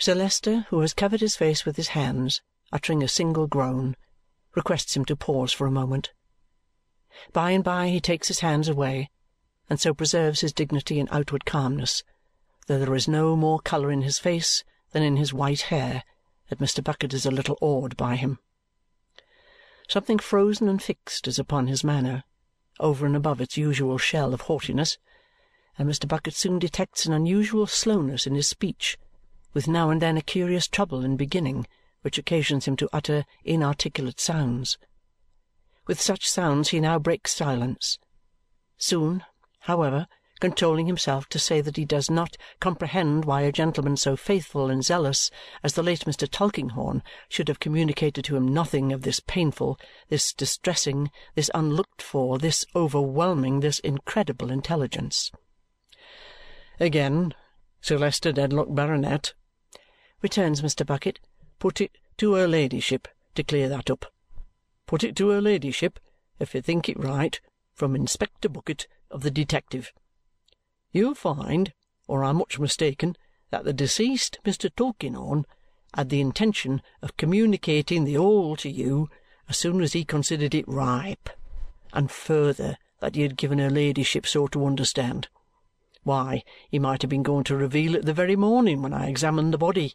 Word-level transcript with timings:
Sir 0.00 0.14
Leicester, 0.14 0.64
who 0.70 0.80
has 0.80 0.94
covered 0.94 1.20
his 1.20 1.36
face 1.36 1.66
with 1.66 1.76
his 1.76 1.88
hands, 1.88 2.40
uttering 2.72 3.02
a 3.02 3.08
single 3.08 3.46
groan, 3.46 3.98
requests 4.54 4.96
him 4.96 5.04
to 5.04 5.14
pause 5.14 5.52
for 5.52 5.66
a 5.66 5.70
moment. 5.70 6.14
By 7.34 7.50
and 7.50 7.62
by 7.62 7.90
he 7.90 8.00
takes 8.00 8.28
his 8.28 8.40
hands 8.40 8.66
away 8.66 9.10
and 9.68 9.78
so 9.78 9.92
preserves 9.92 10.40
his 10.40 10.54
dignity 10.54 10.98
and 11.00 11.08
outward 11.12 11.44
calmness, 11.44 12.02
though 12.66 12.78
there 12.78 12.94
is 12.94 13.08
no 13.08 13.36
more 13.36 13.60
colour 13.60 13.92
in 13.92 14.00
his 14.00 14.18
face 14.18 14.64
than 14.92 15.02
in 15.02 15.18
his 15.18 15.34
white 15.34 15.60
hair, 15.68 16.02
that 16.48 16.60
Mr. 16.60 16.82
Bucket 16.82 17.12
is 17.12 17.26
a 17.26 17.30
little 17.30 17.58
awed 17.60 17.94
by 17.98 18.16
him. 18.16 18.38
Something 19.86 20.18
frozen 20.18 20.66
and 20.66 20.82
fixed 20.82 21.28
is 21.28 21.38
upon 21.38 21.66
his 21.66 21.84
manner, 21.84 22.24
over 22.78 23.04
and 23.04 23.14
above 23.14 23.38
its 23.38 23.58
usual 23.58 23.98
shell 23.98 24.32
of 24.32 24.40
haughtiness, 24.40 24.96
and 25.76 25.86
Mr. 25.86 26.08
Bucket 26.08 26.32
soon 26.32 26.58
detects 26.58 27.04
an 27.04 27.12
unusual 27.12 27.66
slowness 27.66 28.26
in 28.26 28.34
his 28.34 28.48
speech, 28.48 28.96
with 29.52 29.68
now 29.68 29.90
and 29.90 30.00
then 30.00 30.16
a 30.16 30.22
curious 30.22 30.68
trouble 30.68 31.04
in 31.04 31.16
beginning, 31.16 31.66
which 32.02 32.18
occasions 32.18 32.66
him 32.66 32.76
to 32.76 32.88
utter 32.92 33.24
inarticulate 33.44 34.20
sounds. 34.20 34.78
With 35.86 36.00
such 36.00 36.28
sounds 36.28 36.68
he 36.68 36.80
now 36.80 36.98
breaks 36.98 37.34
silence. 37.34 37.98
Soon, 38.78 39.24
however, 39.60 40.06
controlling 40.40 40.86
himself 40.86 41.28
to 41.28 41.38
say 41.38 41.60
that 41.60 41.76
he 41.76 41.84
does 41.84 42.10
not 42.10 42.36
comprehend 42.60 43.26
why 43.26 43.42
a 43.42 43.52
gentleman 43.52 43.96
so 43.96 44.16
faithful 44.16 44.70
and 44.70 44.82
zealous 44.82 45.30
as 45.62 45.74
the 45.74 45.82
late 45.82 46.06
Mr. 46.06 46.26
Tulkinghorn 46.26 47.02
should 47.28 47.48
have 47.48 47.60
communicated 47.60 48.24
to 48.24 48.36
him 48.36 48.48
nothing 48.48 48.90
of 48.92 49.02
this 49.02 49.20
painful, 49.20 49.78
this 50.08 50.32
distressing, 50.32 51.10
this 51.34 51.50
unlooked 51.54 52.00
for, 52.00 52.38
this 52.38 52.64
overwhelming, 52.74 53.60
this 53.60 53.80
incredible 53.80 54.50
intelligence. 54.50 55.30
"Again, 56.78 57.34
Sir 57.82 57.98
Leicester 57.98 58.32
Dedlock, 58.32 58.74
Baronet," 58.74 59.34
returns 60.22 60.62
Mr. 60.62 60.84
Bucket, 60.84 61.20
"put 61.58 61.80
it 61.80 61.98
to 62.18 62.34
her 62.34 62.46
ladyship 62.46 63.08
to 63.34 63.42
clear 63.42 63.68
that 63.68 63.90
up. 63.90 64.12
Put 64.86 65.04
it 65.04 65.16
to 65.16 65.28
her 65.28 65.40
ladyship, 65.40 65.98
if 66.38 66.54
you 66.54 66.60
think 66.60 66.88
it 66.88 66.98
right, 66.98 67.40
from 67.74 67.96
Inspector 67.96 68.48
Bucket 68.48 68.86
of 69.10 69.22
the 69.22 69.30
Detective. 69.30 69.92
You'll 70.92 71.14
find, 71.14 71.72
or 72.06 72.24
I'm 72.24 72.36
much 72.36 72.58
mistaken, 72.58 73.16
that 73.50 73.64
the 73.64 73.72
deceased 73.72 74.38
Mr. 74.44 74.70
Tulkinghorn 74.74 75.46
had 75.94 76.08
the 76.08 76.20
intention 76.20 76.82
of 77.02 77.16
communicating 77.16 78.04
the 78.04 78.14
whole 78.14 78.56
to 78.56 78.70
you 78.70 79.08
as 79.48 79.56
soon 79.56 79.80
as 79.80 79.92
he 79.92 80.04
considered 80.04 80.54
it 80.54 80.68
ripe, 80.68 81.30
and 81.92 82.10
further 82.10 82.76
that 83.00 83.14
he 83.14 83.22
had 83.22 83.36
given 83.36 83.58
her 83.58 83.70
ladyship 83.70 84.26
so 84.26 84.46
to 84.48 84.66
understand. 84.66 85.28
Why, 86.02 86.44
he 86.68 86.78
might 86.78 87.02
have 87.02 87.10
been 87.10 87.22
going 87.22 87.44
to 87.44 87.56
reveal 87.56 87.94
it 87.94 88.06
the 88.06 88.14
very 88.14 88.36
morning 88.36 88.82
when 88.82 88.94
I 88.94 89.08
examined 89.08 89.52
the 89.52 89.58
body. 89.58 89.94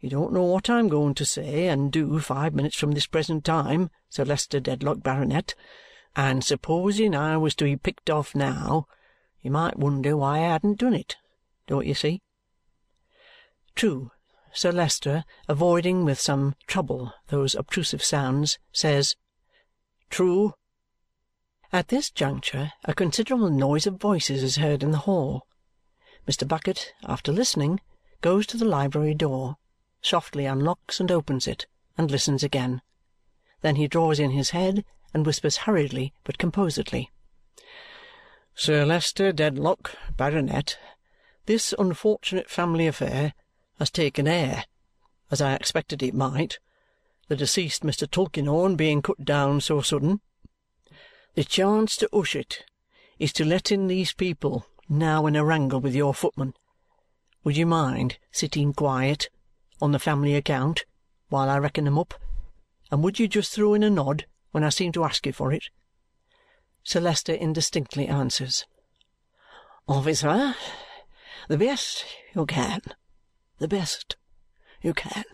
You 0.00 0.10
don't 0.10 0.32
know 0.32 0.44
what 0.44 0.70
I'm 0.70 0.88
going 0.88 1.14
to 1.14 1.24
say 1.24 1.68
and 1.68 1.90
do 1.90 2.20
five 2.20 2.54
minutes 2.54 2.76
from 2.76 2.92
this 2.92 3.06
present 3.06 3.44
time, 3.44 3.90
Sir 4.08 4.24
Leicester 4.24 4.60
Dedlock, 4.60 5.02
Baronet, 5.02 5.54
and 6.14 6.44
supposing 6.44 7.14
I 7.14 7.36
was 7.36 7.54
to 7.56 7.64
be 7.64 7.76
picked 7.76 8.08
off 8.08 8.34
now, 8.34 8.86
you 9.42 9.50
might 9.50 9.78
wonder 9.78 10.16
why 10.16 10.38
I 10.38 10.48
hadn't 10.48 10.78
done 10.78 10.94
it. 10.94 11.16
Don't 11.66 11.86
you 11.86 11.94
see?" 11.94 12.22
True, 13.74 14.10
Sir 14.52 14.70
Leicester, 14.70 15.24
avoiding 15.48 16.04
with 16.04 16.20
some 16.20 16.54
trouble 16.66 17.12
those 17.28 17.54
obtrusive 17.54 18.02
sounds, 18.02 18.58
says, 18.72 19.16
"True." 20.08 20.54
At 21.76 21.88
this 21.88 22.10
juncture 22.10 22.72
a 22.86 22.94
considerable 22.94 23.50
noise 23.50 23.86
of 23.86 24.00
voices 24.00 24.42
is 24.42 24.56
heard 24.56 24.82
in 24.82 24.92
the 24.92 25.04
hall. 25.04 25.46
Mr. 26.26 26.48
Bucket, 26.48 26.94
after 27.04 27.32
listening, 27.32 27.80
goes 28.22 28.46
to 28.46 28.56
the 28.56 28.64
library 28.64 29.12
door, 29.12 29.58
softly 30.00 30.46
unlocks 30.46 31.00
and 31.00 31.12
opens 31.12 31.46
it, 31.46 31.66
and 31.98 32.10
listens 32.10 32.42
again. 32.42 32.80
Then 33.60 33.76
he 33.76 33.88
draws 33.88 34.18
in 34.18 34.30
his 34.30 34.52
head 34.56 34.86
and 35.12 35.26
whispers 35.26 35.58
hurriedly 35.58 36.14
but 36.24 36.38
composedly, 36.38 37.10
"Sir 38.54 38.86
Leicester 38.86 39.30
Dedlock, 39.30 39.94
Baronet, 40.16 40.78
this 41.44 41.74
unfortunate 41.78 42.48
family 42.48 42.86
affair 42.86 43.34
has 43.78 43.90
taken 43.90 44.26
air, 44.26 44.64
as 45.30 45.42
I 45.42 45.54
expected 45.54 46.02
it 46.02 46.14
might, 46.14 46.58
the 47.28 47.36
deceased 47.36 47.82
Mr. 47.82 48.10
Tulkinghorn 48.10 48.76
being 48.76 49.02
cut 49.02 49.26
down 49.26 49.60
so 49.60 49.82
sudden. 49.82 50.22
The 51.36 51.44
chance 51.44 51.98
to 51.98 52.08
hush 52.14 52.34
it 52.34 52.64
is 53.18 53.30
to 53.34 53.44
let 53.44 53.70
in 53.70 53.88
these 53.88 54.14
people 54.14 54.64
now 54.88 55.26
in 55.26 55.36
a 55.36 55.44
wrangle 55.44 55.80
with 55.80 55.94
your 55.94 56.14
footman. 56.14 56.54
Would 57.44 57.58
you 57.58 57.66
mind 57.66 58.16
sitting 58.32 58.72
quiet, 58.72 59.28
on 59.78 59.92
the 59.92 59.98
family 59.98 60.34
account, 60.34 60.86
while 61.28 61.50
I 61.50 61.58
reckon 61.58 61.84
them 61.84 61.98
up? 61.98 62.14
And 62.90 63.04
would 63.04 63.18
you 63.18 63.28
just 63.28 63.52
throw 63.52 63.74
in 63.74 63.82
a 63.82 63.90
nod 63.90 64.24
when 64.52 64.64
I 64.64 64.70
seem 64.70 64.92
to 64.92 65.04
ask 65.04 65.26
you 65.26 65.34
for 65.34 65.52
it?" 65.52 65.68
Sir 66.82 67.00
Leicester 67.00 67.34
indistinctly 67.34 68.08
answers, 68.08 68.64
"Officer, 69.86 70.56
the 71.48 71.58
best 71.58 72.06
you 72.34 72.46
can, 72.46 72.80
the 73.58 73.68
best 73.68 74.16
you 74.80 74.94
can." 74.94 75.24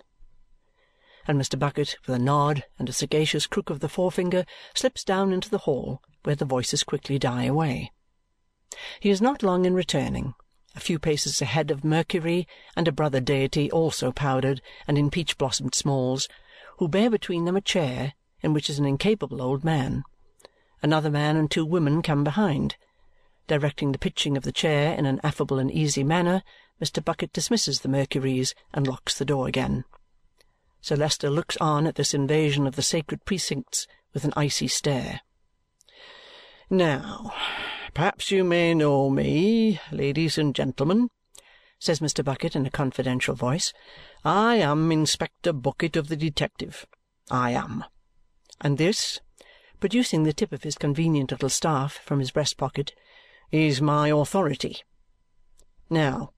And 1.26 1.40
Mr. 1.40 1.58
Bucket, 1.58 1.96
with 2.06 2.16
a 2.16 2.18
nod 2.18 2.64
and 2.78 2.88
a 2.88 2.92
sagacious 2.92 3.46
crook 3.46 3.70
of 3.70 3.80
the 3.80 3.88
forefinger, 3.88 4.44
slips 4.74 5.04
down 5.04 5.32
into 5.32 5.48
the 5.50 5.58
hall, 5.58 6.02
where 6.24 6.36
the 6.36 6.44
voices 6.44 6.82
quickly 6.82 7.18
die 7.18 7.44
away. 7.44 7.92
He 9.00 9.10
is 9.10 9.20
not 9.20 9.42
long 9.42 9.64
in 9.64 9.74
returning, 9.74 10.34
a 10.74 10.80
few 10.80 10.98
paces 10.98 11.42
ahead 11.42 11.70
of 11.70 11.84
Mercury 11.84 12.48
and 12.76 12.88
a 12.88 12.92
brother 12.92 13.20
deity 13.20 13.70
also 13.70 14.10
powdered 14.10 14.62
and 14.88 14.96
in 14.96 15.10
peach-blossomed 15.10 15.74
smalls, 15.74 16.28
who 16.78 16.88
bear 16.88 17.10
between 17.10 17.44
them 17.44 17.56
a 17.56 17.60
chair 17.60 18.14
in 18.40 18.52
which 18.52 18.70
is 18.70 18.78
an 18.78 18.86
incapable 18.86 19.42
old 19.42 19.64
man. 19.64 20.02
Another 20.82 21.10
man 21.10 21.36
and 21.36 21.50
two 21.50 21.64
women 21.64 22.02
come 22.02 22.24
behind. 22.24 22.76
Directing 23.46 23.92
the 23.92 23.98
pitching 23.98 24.36
of 24.36 24.44
the 24.44 24.52
chair 24.52 24.96
in 24.96 25.06
an 25.06 25.20
affable 25.22 25.58
and 25.58 25.70
easy 25.70 26.02
manner, 26.02 26.42
Mr. 26.80 27.04
Bucket 27.04 27.32
dismisses 27.32 27.80
the 27.80 27.88
Mercuries 27.88 28.54
and 28.72 28.86
locks 28.86 29.16
the 29.16 29.24
door 29.24 29.46
again. 29.46 29.84
Sir 30.84 30.96
Leicester 30.96 31.30
looks 31.30 31.56
on 31.58 31.86
at 31.86 31.94
this 31.94 32.12
invasion 32.12 32.66
of 32.66 32.74
the 32.74 32.82
sacred 32.82 33.24
precincts 33.24 33.86
with 34.12 34.24
an 34.24 34.32
icy 34.34 34.66
stare. 34.66 35.20
"Now, 36.68 37.32
perhaps 37.94 38.32
you 38.32 38.42
may 38.42 38.74
know 38.74 39.08
me, 39.08 39.80
ladies 39.92 40.38
and 40.38 40.52
gentlemen," 40.52 41.08
says 41.78 42.00
Mr. 42.00 42.24
Bucket 42.24 42.56
in 42.56 42.66
a 42.66 42.70
confidential 42.70 43.36
voice. 43.36 43.72
"I 44.24 44.56
am 44.56 44.90
Inspector 44.90 45.52
Bucket 45.52 45.94
of 45.94 46.08
the 46.08 46.16
Detective. 46.16 46.84
I 47.30 47.52
am. 47.52 47.84
And 48.60 48.76
this," 48.76 49.20
producing 49.78 50.24
the 50.24 50.32
tip 50.32 50.50
of 50.50 50.64
his 50.64 50.74
convenient 50.74 51.30
little 51.30 51.48
staff 51.48 52.00
from 52.04 52.18
his 52.18 52.32
breast 52.32 52.56
pocket, 52.56 52.92
"is 53.52 53.80
my 53.80 54.08
authority. 54.08 54.82
Now, 55.88 56.32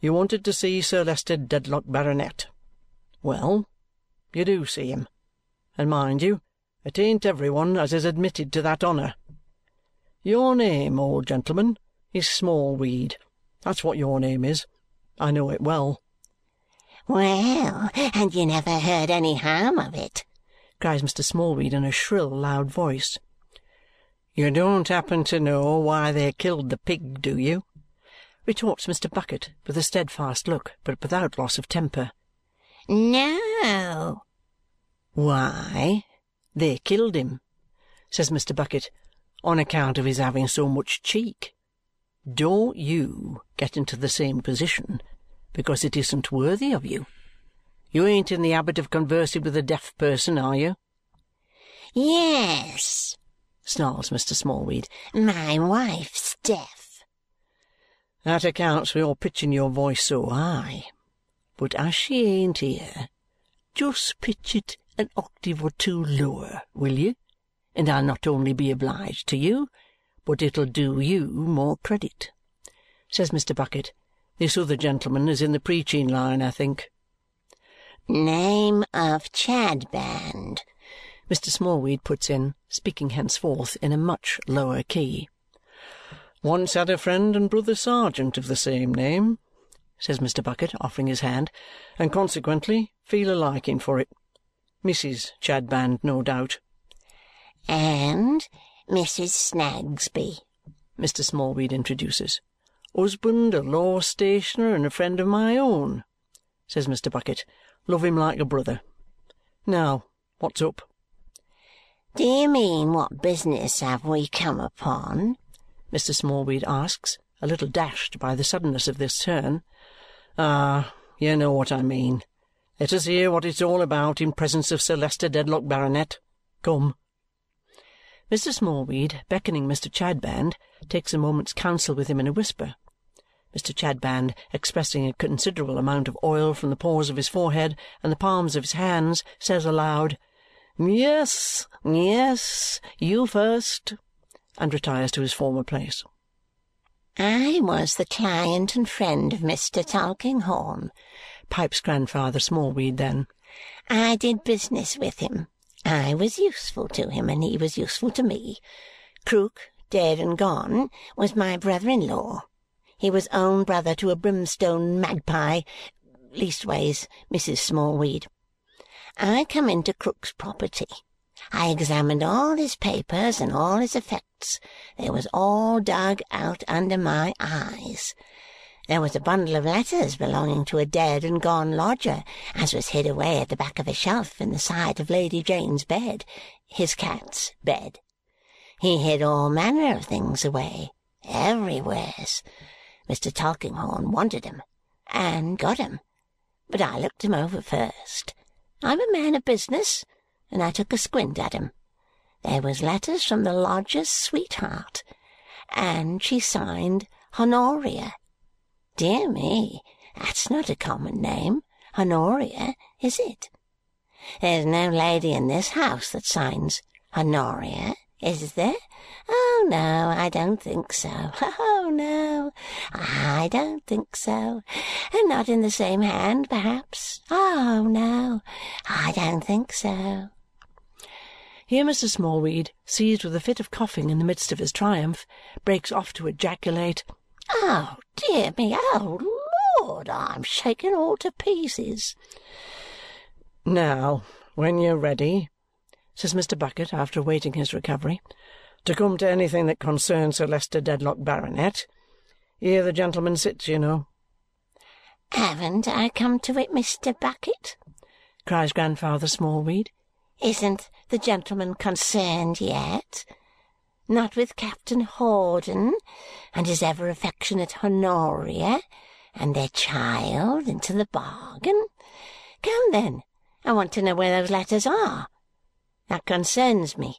you 0.00 0.12
wanted 0.12 0.44
to 0.44 0.52
see 0.52 0.80
Sir 0.80 1.02
Leicester 1.02 1.36
Dedlock, 1.36 1.86
Baronet. 1.86 2.46
Well! 3.20 3.66
You 4.32 4.44
do 4.44 4.64
see 4.64 4.90
him. 4.90 5.08
And 5.76 5.90
mind 5.90 6.22
you, 6.22 6.40
it 6.84 6.98
ain't 6.98 7.26
every 7.26 7.50
one 7.50 7.76
as 7.76 7.92
is 7.92 8.04
admitted 8.04 8.52
to 8.52 8.62
that 8.62 8.84
honour. 8.84 9.14
Your 10.22 10.54
name, 10.54 11.00
old 11.00 11.26
gentleman, 11.26 11.78
is 12.12 12.28
Smallweed. 12.28 13.16
That's 13.62 13.82
what 13.82 13.98
your 13.98 14.20
name 14.20 14.44
is. 14.44 14.66
I 15.18 15.30
know 15.30 15.50
it 15.50 15.60
well." 15.60 16.02
"Well, 17.08 17.90
and 17.94 18.34
you 18.34 18.46
never 18.46 18.78
heard 18.78 19.10
any 19.10 19.36
harm 19.36 19.78
of 19.78 19.94
it!" 19.94 20.24
cries 20.80 21.02
Mr. 21.02 21.24
Smallweed 21.24 21.74
in 21.74 21.84
a 21.84 21.90
shrill, 21.90 22.30
loud 22.30 22.70
voice. 22.70 23.18
"You 24.34 24.50
don't 24.50 24.88
happen 24.88 25.24
to 25.24 25.40
know 25.40 25.78
why 25.78 26.12
they 26.12 26.32
killed 26.32 26.70
the 26.70 26.78
pig, 26.78 27.20
do 27.20 27.36
you?" 27.36 27.64
retorts 28.46 28.86
Mr. 28.86 29.10
Bucket 29.10 29.50
with 29.66 29.76
a 29.76 29.82
steadfast 29.82 30.48
look, 30.48 30.76
but 30.84 31.00
without 31.02 31.38
loss 31.38 31.58
of 31.58 31.68
temper. 31.68 32.12
"No." 32.88 34.22
"Why, 35.12 36.04
they 36.54 36.78
killed 36.78 37.14
him," 37.14 37.40
says 38.10 38.30
Mr. 38.30 38.56
Bucket, 38.56 38.90
"on 39.44 39.58
account 39.58 39.98
of 39.98 40.06
his 40.06 40.16
having 40.16 40.48
so 40.48 40.66
much 40.66 41.02
cheek. 41.02 41.54
Don't 42.32 42.76
you 42.76 43.42
get 43.56 43.76
into 43.76 43.96
the 43.96 44.08
same 44.08 44.40
position, 44.40 45.02
because 45.52 45.84
it 45.84 45.96
isn't 45.96 46.32
worthy 46.32 46.72
of 46.72 46.86
you. 46.86 47.06
You 47.90 48.06
ain't 48.06 48.32
in 48.32 48.40
the 48.40 48.52
habit 48.52 48.78
of 48.78 48.88
conversing 48.88 49.42
with 49.42 49.56
a 49.56 49.62
deaf 49.62 49.92
person, 49.98 50.38
are 50.38 50.56
you?" 50.56 50.76
"Yes," 51.92 53.16
snarls 53.64 54.10
Mr. 54.10 54.34
Smallweed. 54.34 54.88
"My 55.12 55.58
wife's 55.58 56.36
deaf." 56.42 57.02
"That 58.24 58.44
accounts 58.44 58.92
for 58.92 58.98
your 58.98 59.16
pitching 59.16 59.52
your 59.52 59.70
voice 59.70 60.02
so 60.02 60.26
high. 60.26 60.86
But 61.60 61.74
as 61.74 61.94
she 61.94 62.24
ain't 62.26 62.60
here, 62.60 63.10
just 63.74 64.18
pitch 64.22 64.54
it 64.56 64.78
an 64.96 65.10
octave 65.14 65.62
or 65.62 65.70
two 65.70 66.02
lower, 66.02 66.62
will 66.72 66.98
you, 66.98 67.16
and 67.74 67.86
I'll 67.86 68.02
not 68.02 68.26
only 68.26 68.54
be 68.54 68.70
obliged 68.70 69.28
to 69.28 69.36
you, 69.36 69.68
but 70.24 70.40
it'll 70.40 70.64
do 70.64 71.00
you 71.00 71.26
more 71.26 71.76
credit," 71.84 72.30
says 73.10 73.30
Mr. 73.30 73.54
Bucket, 73.54 73.92
This 74.38 74.56
other 74.56 74.74
gentleman 74.74 75.28
is 75.28 75.42
in 75.42 75.52
the 75.52 75.60
preaching 75.60 76.08
line, 76.08 76.40
I 76.40 76.50
think. 76.50 76.90
Name 78.08 78.82
of 78.94 79.30
Chadband, 79.30 80.60
Mr. 81.30 81.50
Smallweed 81.50 82.04
puts 82.04 82.30
in, 82.30 82.54
speaking 82.70 83.10
henceforth 83.10 83.76
in 83.82 83.92
a 83.92 83.98
much 83.98 84.40
lower 84.48 84.82
key. 84.82 85.28
Once 86.42 86.72
had 86.72 86.88
a 86.88 86.96
friend 86.96 87.36
and 87.36 87.50
brother 87.50 87.74
sergeant 87.74 88.38
of 88.38 88.46
the 88.46 88.56
same 88.56 88.94
name, 88.94 89.38
says 90.00 90.18
Mr. 90.18 90.42
Bucket, 90.42 90.72
offering 90.80 91.06
his 91.06 91.20
hand, 91.20 91.50
and 91.98 92.12
consequently 92.12 92.92
feel 93.04 93.30
a 93.30 93.36
liking 93.36 93.78
for 93.78 94.00
it. 94.00 94.08
Mrs. 94.84 95.32
Chadband, 95.40 96.00
no 96.02 96.22
doubt. 96.22 96.58
and 97.68 98.48
Mrs. 98.88 99.28
Snagsby. 99.28 100.38
Mr. 100.98 101.22
Smallweed 101.22 101.72
introduces. 101.72 102.40
Husband, 102.96 103.54
a 103.54 103.62
law 103.62 104.00
stationer, 104.00 104.74
and 104.74 104.84
a 104.84 104.90
friend 104.90 105.20
of 105.20 105.28
my 105.28 105.56
own, 105.56 106.02
says 106.66 106.88
Mr. 106.88 107.10
Bucket. 107.10 107.44
Love 107.86 108.04
him 108.04 108.16
like 108.16 108.40
a 108.40 108.44
brother. 108.44 108.80
Now, 109.66 110.06
what's 110.38 110.62
up? 110.62 110.82
Do 112.16 112.24
you 112.24 112.48
mean 112.48 112.92
what 112.92 113.22
business 113.22 113.80
have 113.80 114.04
we 114.04 114.26
come 114.26 114.58
upon? 114.58 115.36
Mr. 115.92 116.14
Smallweed 116.14 116.64
asks, 116.66 117.18
a 117.40 117.46
little 117.46 117.68
dashed 117.68 118.18
by 118.18 118.34
the 118.34 118.44
suddenness 118.44 118.88
of 118.88 118.98
this 118.98 119.18
turn. 119.18 119.62
Ah, 120.38 120.94
you 121.18 121.36
know 121.36 121.52
what 121.52 121.72
I 121.72 121.82
mean. 121.82 122.22
Let 122.78 122.92
us 122.92 123.04
hear 123.04 123.30
what 123.30 123.44
it's 123.44 123.60
all 123.60 123.82
about 123.82 124.20
in 124.20 124.32
presence 124.32 124.72
of 124.72 124.80
Sir 124.80 124.96
Leicester 124.96 125.28
Dedlock, 125.28 125.68
Baronet. 125.68 126.18
Come. 126.62 126.94
Mr. 128.30 128.52
Smallweed, 128.52 129.22
beckoning 129.28 129.66
Mr. 129.66 129.90
Chadband, 129.90 130.54
takes 130.88 131.12
a 131.12 131.18
moment's 131.18 131.52
counsel 131.52 131.94
with 131.94 132.08
him 132.08 132.20
in 132.20 132.26
a 132.26 132.32
whisper. 132.32 132.76
Mr. 133.56 133.74
Chadband, 133.74 134.34
expressing 134.52 135.06
a 135.06 135.12
considerable 135.14 135.78
amount 135.78 136.06
of 136.06 136.16
oil 136.22 136.54
from 136.54 136.70
the 136.70 136.76
pores 136.76 137.10
of 137.10 137.16
his 137.16 137.28
forehead 137.28 137.76
and 138.02 138.12
the 138.12 138.16
palms 138.16 138.54
of 138.54 138.62
his 138.62 138.72
hands, 138.72 139.24
says 139.40 139.64
aloud, 139.66 140.16
Yes, 140.78 141.66
yes, 141.84 142.80
you 142.98 143.26
first, 143.26 143.94
and 144.56 144.72
retires 144.72 145.10
to 145.12 145.20
his 145.20 145.32
former 145.32 145.64
place. 145.64 146.04
I 147.22 147.60
was 147.60 147.96
the 147.96 148.06
client 148.06 148.76
and 148.76 148.88
friend 148.88 149.34
of 149.34 149.40
Mr. 149.40 149.84
Tulkinghorn. 149.84 150.90
Pipes 151.50 151.82
Grandfather 151.82 152.40
Smallweed 152.40 152.96
then. 152.96 153.26
I 153.90 154.16
did 154.16 154.42
business 154.42 154.96
with 154.96 155.18
him. 155.18 155.46
I 155.84 156.14
was 156.14 156.38
useful 156.38 156.88
to 156.88 157.10
him, 157.10 157.28
and 157.28 157.44
he 157.44 157.58
was 157.58 157.76
useful 157.76 158.10
to 158.12 158.22
me. 158.22 158.56
Krook, 159.26 159.60
dead 159.90 160.18
and 160.18 160.38
gone, 160.38 160.88
was 161.14 161.36
my 161.36 161.58
brother-in-law. 161.58 162.40
He 162.96 163.10
was 163.10 163.28
own 163.34 163.64
brother 163.64 163.94
to 163.96 164.08
a 164.08 164.16
brimstone 164.16 164.98
magpie, 164.98 165.60
leastways, 166.32 167.06
Mrs. 167.30 167.58
Smallweed. 167.58 168.28
I 169.18 169.44
come 169.44 169.68
into 169.68 169.92
Krook's 169.92 170.32
property. 170.32 170.86
I 171.52 171.70
examined 171.70 172.22
all 172.22 172.56
his 172.56 172.76
papers 172.76 173.40
and 173.40 173.52
all 173.52 173.78
his 173.78 173.96
effects. 173.96 174.60
They 174.98 175.10
was 175.10 175.26
all 175.32 175.80
dug 175.80 176.20
out 176.30 176.62
under 176.68 176.98
my 176.98 177.32
eyes. 177.40 178.14
There 178.88 179.00
was 179.00 179.14
a 179.14 179.20
bundle 179.20 179.56
of 179.56 179.64
letters 179.64 180.16
belonging 180.16 180.64
to 180.66 180.78
a 180.78 180.84
dead 180.84 181.22
and 181.22 181.40
gone 181.40 181.76
lodger, 181.76 182.24
as 182.54 182.74
was 182.74 182.88
hid 182.88 183.06
away 183.06 183.40
at 183.40 183.48
the 183.48 183.56
back 183.56 183.78
of 183.78 183.86
a 183.86 183.94
shelf 183.94 184.40
in 184.40 184.50
the 184.50 184.58
side 184.58 184.98
of 184.98 185.10
Lady 185.10 185.42
Jane's 185.42 185.84
bed, 185.84 186.24
his 186.66 186.94
cat's 186.94 187.52
bed. 187.62 188.00
He 188.80 188.98
hid 188.98 189.22
all 189.22 189.48
manner 189.48 189.96
of 189.96 190.06
things 190.06 190.44
away, 190.44 190.90
everywheres. 191.24 192.42
Mr. 193.08 193.32
Tulkinghorn 193.32 194.10
wanted 194.10 194.46
'em, 194.46 194.62
and 195.06 195.58
got 195.58 195.78
'em, 195.78 196.00
but 196.68 196.80
I 196.80 196.98
looked 196.98 197.24
'em 197.24 197.34
over 197.34 197.62
first. 197.62 198.34
I'm 198.82 199.00
a 199.00 199.12
man 199.12 199.34
of 199.34 199.44
business, 199.44 200.04
and 200.50 200.62
I 200.62 200.70
took 200.70 200.92
a 200.92 200.98
squint 200.98 201.38
at 201.38 201.54
'em. 201.54 201.72
There 202.42 202.62
was 202.62 202.82
letters 202.82 203.24
from 203.24 203.44
the 203.44 203.52
lodger's 203.52 204.08
sweetheart, 204.08 205.02
and 205.68 206.22
she 206.22 206.40
signed 206.40 207.06
Honoria. 207.38 208.14
Dear 208.96 209.30
me, 209.30 209.82
that's 210.16 210.50
not 210.50 210.70
a 210.70 210.76
common 210.76 211.20
name, 211.20 211.62
Honoria, 211.98 212.74
is 213.00 213.18
it? 213.18 213.50
There's 214.40 214.66
no 214.66 214.88
lady 214.88 215.32
in 215.32 215.48
this 215.48 215.70
house 215.70 216.10
that 216.12 216.24
signs 216.24 216.82
Honoria, 217.16 217.94
is 218.20 218.52
there? 218.52 218.74
Oh, 219.28 219.66
no, 219.68 220.08
I 220.08 220.28
don't 220.28 220.60
think 220.60 220.92
so. 220.92 221.30
Oh, 221.82 221.92
no, 221.92 222.52
I 222.92 223.48
don't 223.50 223.84
think 223.86 224.14
so. 224.14 224.62
And 225.12 225.28
not 225.28 225.48
in 225.48 225.62
the 225.62 225.70
same 225.70 226.02
hand, 226.02 226.48
perhaps. 226.48 227.20
Oh, 227.30 227.86
no, 227.88 228.42
I 228.88 229.12
don't 229.12 229.42
think 229.42 229.72
so. 229.72 230.28
Here 231.70 231.84
Mr. 231.84 232.08
Smallweed, 232.08 232.72
seized 232.84 233.22
with 233.22 233.36
a 233.36 233.38
fit 233.38 233.60
of 233.60 233.70
coughing 233.70 234.10
in 234.10 234.18
the 234.18 234.24
midst 234.24 234.50
of 234.50 234.58
his 234.58 234.72
triumph, 234.72 235.24
breaks 235.64 235.92
off 235.92 236.12
to 236.14 236.26
ejaculate, 236.26 237.04
Oh, 237.48 237.96
dear 238.16 238.52
me, 238.58 238.76
oh, 238.76 239.20
Lord, 239.78 240.08
I'm 240.08 240.42
shaken 240.42 240.94
all 240.94 241.16
to 241.18 241.30
pieces. 241.30 242.16
Now, 243.64 244.24
when 244.56 244.78
you're 244.78 244.96
ready, 244.96 245.48
says 246.16 246.34
Mr. 246.34 246.58
Bucket 246.58 246.92
after 246.92 247.20
awaiting 247.20 247.52
his 247.52 247.72
recovery, 247.72 248.20
to 248.84 248.96
come 248.96 249.16
to 249.18 249.30
anything 249.30 249.66
that 249.66 249.78
concerns 249.78 250.38
Sir 250.38 250.48
Leicester 250.48 250.80
Dedlock, 250.80 251.18
Baronet, 251.22 251.86
here 252.58 252.82
the 252.82 252.92
gentleman 252.92 253.36
sits, 253.36 253.68
you 253.68 253.78
know. 253.78 254.08
Haven't 255.30 255.86
I 255.86 256.08
come 256.08 256.40
to 256.40 256.58
it, 256.58 256.74
Mr. 256.74 257.14
Bucket? 257.20 257.76
cries 258.44 258.72
Grandfather 258.72 259.28
Smallweed. 259.28 259.92
Isn't 260.42 260.88
the 261.10 261.18
gentleman 261.18 261.74
concerned 261.74 262.62
yet? 262.62 263.26
Not 264.08 264.36
with 264.36 264.56
Captain 264.56 265.02
Hawdon 265.02 265.92
and 266.54 266.66
his 266.66 266.82
ever 266.82 267.10
affectionate 267.10 267.84
Honoria 267.84 268.80
and 269.34 269.54
their 269.54 269.68
child 269.68 270.66
into 270.66 270.94
the 270.94 271.06
bargain? 271.12 271.86
Come, 272.62 272.92
then, 272.92 273.22
I 273.64 273.72
want 273.72 273.92
to 273.92 274.02
know 274.02 274.14
where 274.14 274.40
those 274.40 274.50
letters 274.50 274.86
are. 274.86 275.26
That 276.08 276.24
concerns 276.24 276.96
me. 276.96 277.18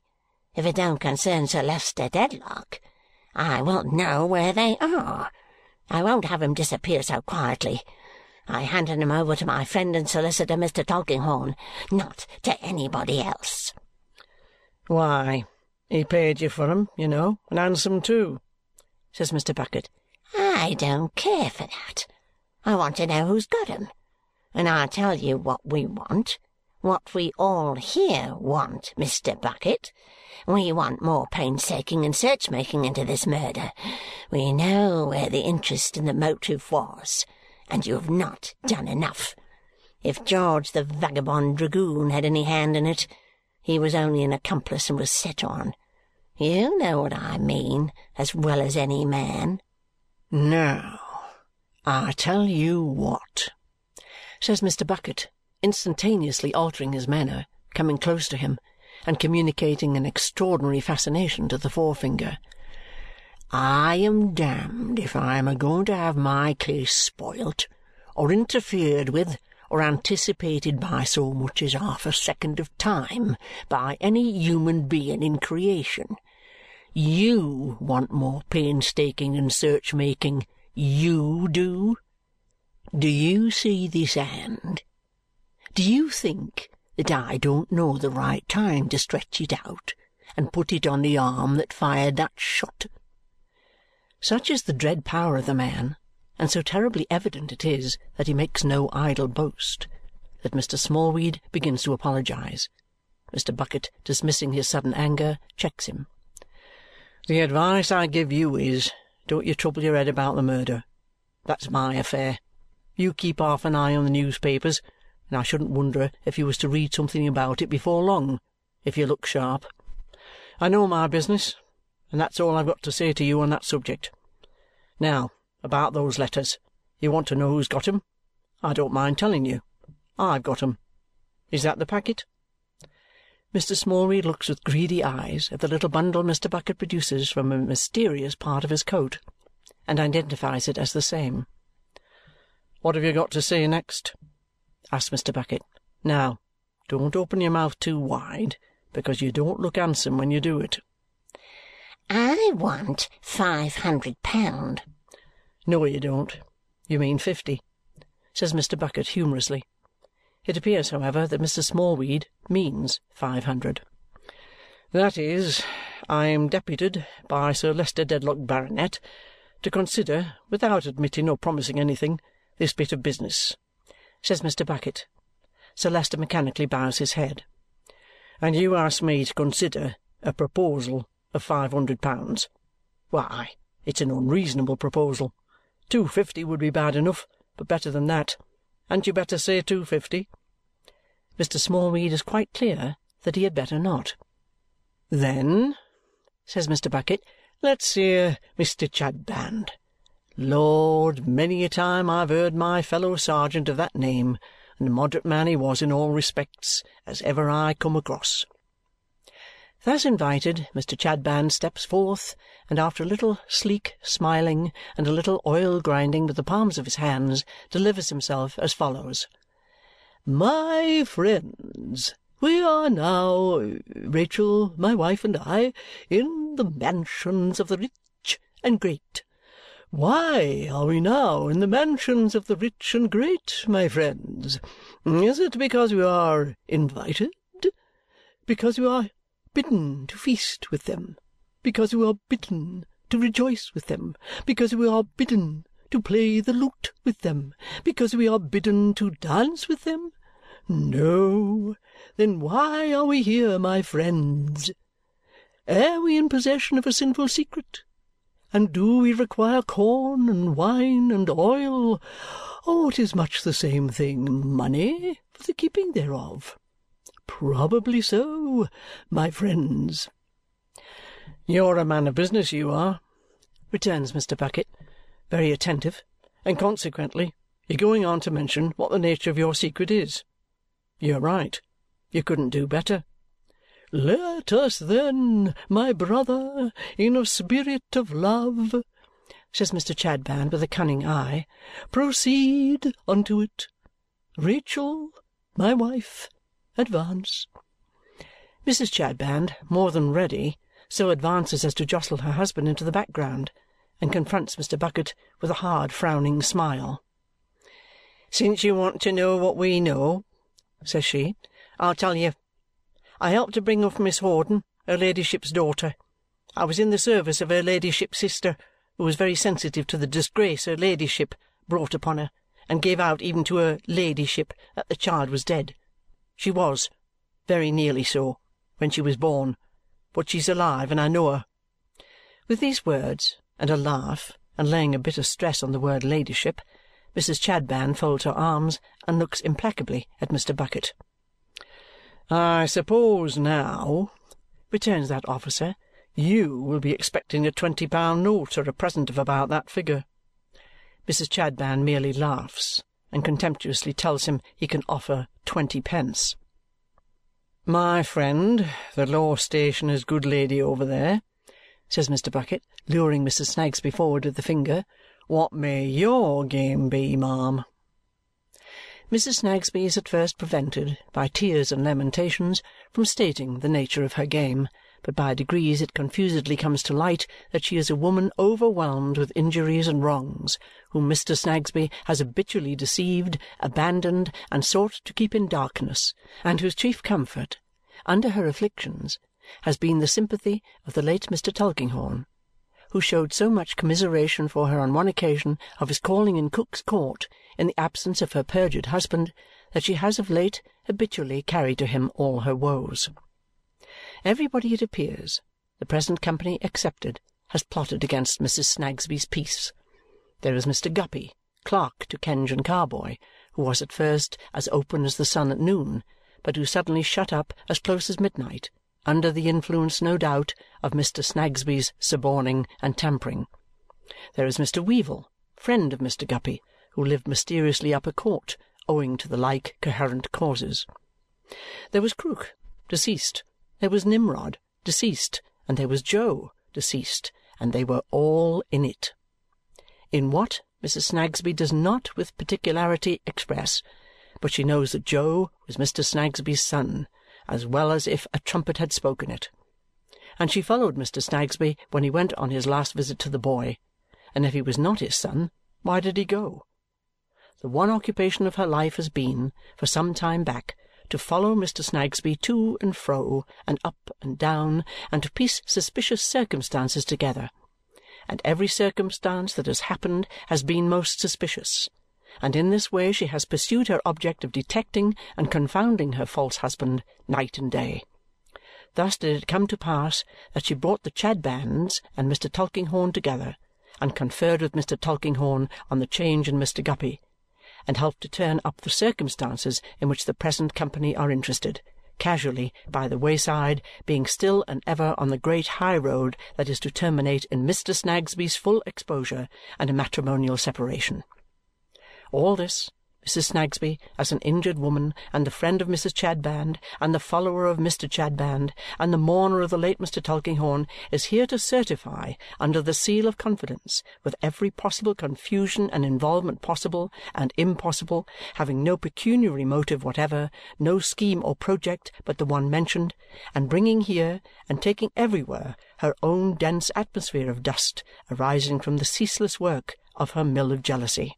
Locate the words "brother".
285.93-286.73